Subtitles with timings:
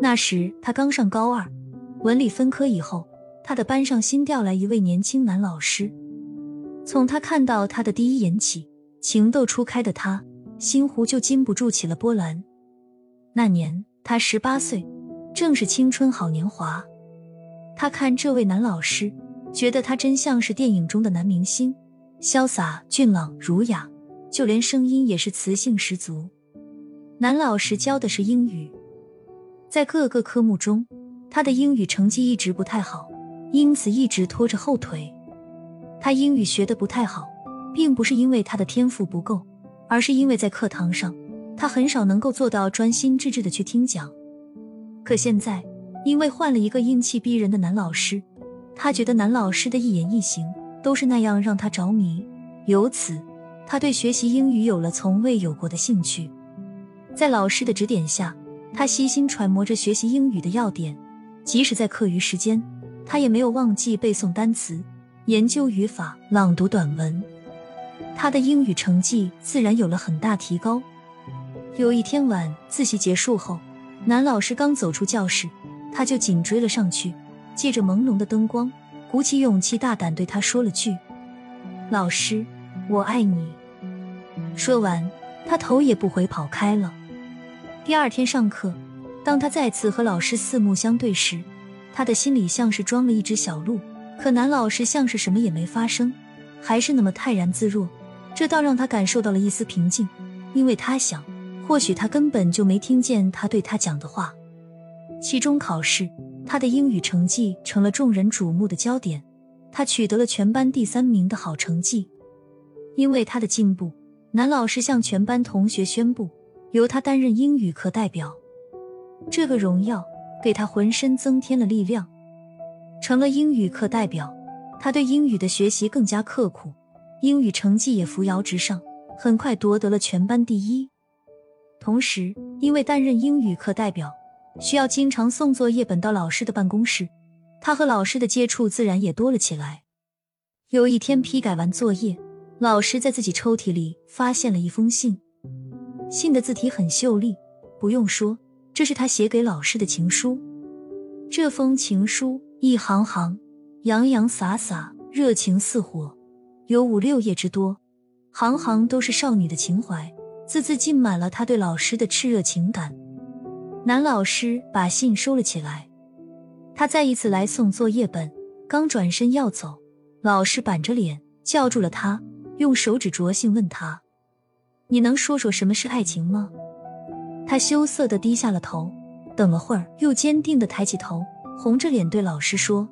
[0.00, 1.50] 那时他刚上高二，
[2.00, 3.06] 文理分科以后，
[3.42, 5.92] 他的班上新调来一位年轻男老师。
[6.84, 8.68] 从他看到他的第一眼起，
[9.00, 10.22] 情窦初开的他
[10.58, 12.44] 心湖就禁不住起了波澜。
[13.32, 14.86] 那年他十八岁，
[15.34, 16.84] 正是青春好年华。
[17.76, 19.12] 他看这位男老师，
[19.52, 21.74] 觉得他真像是电影中的男明星，
[22.20, 23.88] 潇洒俊朗儒雅，
[24.30, 26.28] 就连声音也是磁性十足。
[27.18, 28.68] 男老师教的是英语，
[29.68, 30.84] 在各个科目中，
[31.30, 33.08] 他的英语成绩一直不太好，
[33.52, 35.14] 因此一直拖着后腿。
[36.00, 37.28] 他英语学的不太好，
[37.72, 39.40] 并不是因为他的天赋不够，
[39.88, 41.14] 而是因为在课堂上，
[41.56, 44.10] 他很少能够做到专心致志的去听讲。
[45.04, 45.62] 可现在，
[46.04, 48.20] 因为换了一个英气逼人的男老师，
[48.74, 50.44] 他觉得男老师的一言一行
[50.82, 52.26] 都是那样让他着迷，
[52.66, 53.16] 由此
[53.68, 56.28] 他对学习英语有了从未有过的兴趣。
[57.14, 58.34] 在老师的指点下，
[58.74, 60.96] 他悉心揣摩着学习英语的要点，
[61.44, 62.60] 即使在课余时间，
[63.06, 64.82] 他也没有忘记背诵单词。
[65.26, 67.22] 研究语法、朗读短文，
[68.14, 70.82] 他的英语成绩自然有了很大提高。
[71.76, 73.58] 有一天晚自习结束后，
[74.04, 75.48] 男老师刚走出教室，
[75.94, 77.14] 他就紧追了上去，
[77.54, 78.70] 借着朦胧的灯光，
[79.10, 80.94] 鼓起勇气，大胆对他说了句
[81.90, 82.44] ：“老师，
[82.90, 83.46] 我爱你。”
[84.54, 85.10] 说完，
[85.48, 86.92] 他头也不回跑开了。
[87.84, 88.72] 第二天上课，
[89.22, 91.38] 当他再次和老师四目相对时，
[91.92, 93.78] 他的心里像是装了一只小鹿。
[94.18, 96.10] 可男老师像是什么也没发生，
[96.62, 97.86] 还是那么泰然自若，
[98.34, 100.08] 这倒让他感受到了一丝平静，
[100.54, 101.22] 因为他想，
[101.68, 104.32] 或许他根本就没听见他对他讲的话。
[105.20, 106.08] 期中考试，
[106.46, 109.22] 他的英语成绩成了众人瞩目的焦点，
[109.70, 112.08] 他取得了全班第三名的好成绩。
[112.96, 113.92] 因为他的进步，
[114.30, 116.30] 男老师向全班同学宣布，
[116.74, 118.34] 由他担任英语课代表。
[119.30, 120.04] 这个荣耀
[120.42, 122.04] 给他浑身增添了力量。
[123.00, 124.34] 成了英语课代表，
[124.80, 126.72] 他对英语的学习更加刻苦，
[127.22, 128.82] 英语成绩也扶摇直上，
[129.16, 130.90] 很快夺得了全班第一。
[131.78, 134.12] 同时，因为担任英语课代表，
[134.58, 137.08] 需要经常送作业本到老师的办公室，
[137.60, 139.84] 他和老师的接触自然也多了起来。
[140.70, 142.18] 有一天批改完作业，
[142.58, 145.20] 老师在自己抽屉里发现了一封信，
[146.14, 147.34] 信的字体很秀丽，
[147.80, 148.38] 不用说，
[148.72, 150.38] 这是他写给老师的情书。
[151.28, 152.40] 这封情书。
[152.60, 153.38] 一行行，
[153.82, 156.16] 洋洋洒洒，热情似火，
[156.68, 157.76] 有五六页之多，
[158.30, 160.14] 行行都是少女的情怀，
[160.46, 162.96] 字字浸满了他对老师的炽热情感。
[163.84, 165.90] 男老师把信收了起来，
[166.74, 168.32] 他再一次来送作业本，
[168.66, 169.78] 刚转身要走，
[170.22, 172.22] 老师板着脸叫住了他，
[172.56, 174.00] 用手指着信问他
[174.94, 176.48] ：“你能说说什么是爱情吗？”
[177.48, 178.92] 他羞涩的低下了头，
[179.34, 181.20] 等了会儿，又坚定的抬起头。
[181.58, 182.88] 红着脸对老师说：“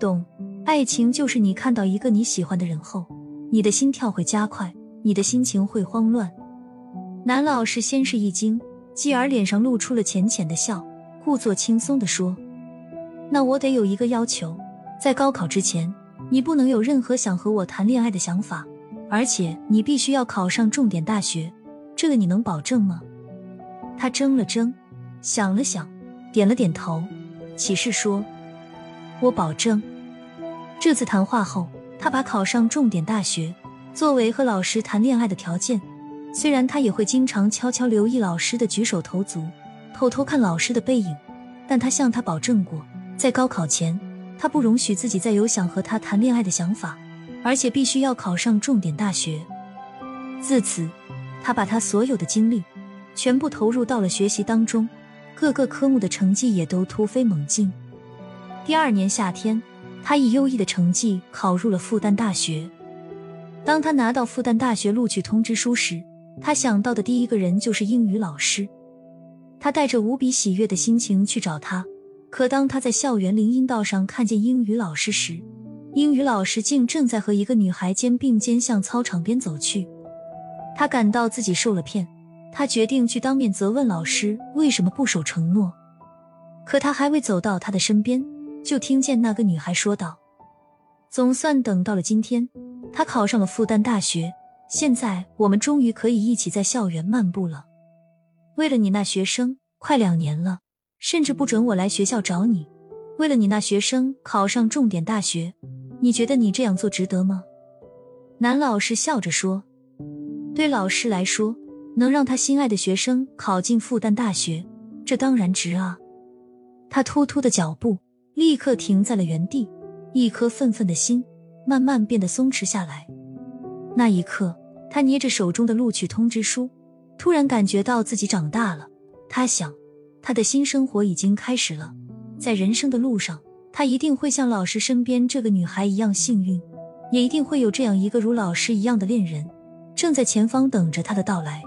[0.00, 0.24] 懂，
[0.64, 3.06] 爱情就是你看到一个你喜欢的人后，
[3.52, 6.28] 你的心跳会加快，你的心情会慌乱。”
[7.24, 8.60] 男老师先是一惊，
[8.92, 10.84] 继而脸上露出了浅浅的笑，
[11.24, 12.36] 故作轻松的说
[13.30, 14.56] ：“那我得有一个要求，
[15.00, 15.94] 在高考之前，
[16.28, 18.66] 你不能有任何想和我谈恋爱的想法，
[19.14, 21.52] 而且你必须要考上重点大学，
[21.94, 23.00] 这个你能保证吗？”
[23.96, 24.74] 他怔了怔，
[25.22, 25.88] 想了想，
[26.32, 27.00] 点了点头。
[27.54, 28.24] 启示说
[29.22, 29.80] ：“我保证。”
[30.80, 33.54] 这次谈话后，他把考上重点大学
[33.92, 35.80] 作为和老师谈恋爱的条件。
[36.34, 39.46] 虽然他也会经常悄悄留意老师的举手投足，
[39.94, 41.14] 偷偷看老师的背影，
[41.68, 42.84] 但他向他保证过，
[43.16, 43.96] 在高考前，
[44.36, 46.98] 他不容许自己再有想和他谈恋爱的想法，
[47.44, 49.40] 而且必须要考上重点大学。
[50.40, 50.88] 自此，
[51.42, 52.64] 他把他所有的精力
[53.14, 54.88] 全部投入到了学习当中。
[55.36, 57.70] 各个科目的成绩也都突飞猛进。
[58.64, 59.60] 第二年夏天，
[60.02, 62.70] 他以优异的成绩考入了复旦大学。
[63.64, 66.00] 当他拿到复旦大学录取通知书时，
[66.40, 68.66] 他想到的第一个人就是英语老师。
[69.58, 71.84] 他带着无比喜悦的心情去找他，
[72.30, 75.40] 可当他在校园林荫道上看见英语老师时，
[75.94, 79.86] 英语老师竟正在和一个女孩肩并肩向操场边走去。
[80.76, 82.06] 他感到自己受了骗。
[82.56, 85.72] 他决定去当面责问老师为什么不守承诺，
[86.64, 88.24] 可他还未走到他的身边，
[88.64, 90.16] 就听见那个女孩说道
[91.10, 92.48] ：“总算等到了今天，
[92.92, 94.32] 他考上了复旦大学，
[94.68, 97.64] 现在我们终于可以一起在校园漫步了。
[98.56, 100.60] 为了你那学生，快两年了，
[101.00, 102.68] 甚至不准我来学校找你。
[103.18, 105.54] 为了你那学生考上重点大学，
[106.04, 107.42] 你觉得你这样做值得吗？”
[108.38, 109.64] 男老师笑着说
[110.54, 111.56] ：“对老师来说。”
[111.96, 114.66] 能让他心爱的学生考进复旦大学，
[115.06, 115.96] 这当然值啊！
[116.90, 117.98] 他突突的脚步
[118.34, 119.70] 立刻停在了原地，
[120.12, 121.24] 一颗愤愤的心
[121.64, 123.06] 慢慢变得松弛下来。
[123.94, 124.56] 那一刻，
[124.90, 126.68] 他捏着手中的录取通知书，
[127.16, 128.88] 突然感觉到自己长大了。
[129.28, 129.72] 他想，
[130.20, 131.94] 他的新生活已经开始了，
[132.40, 133.38] 在人生的路上，
[133.76, 136.62] 他一定会像老师身边这个女孩一样幸运，
[137.10, 139.50] 也一定会有这样一个如老师一样的恋人，
[139.96, 141.60] 正在前方等着他的到来。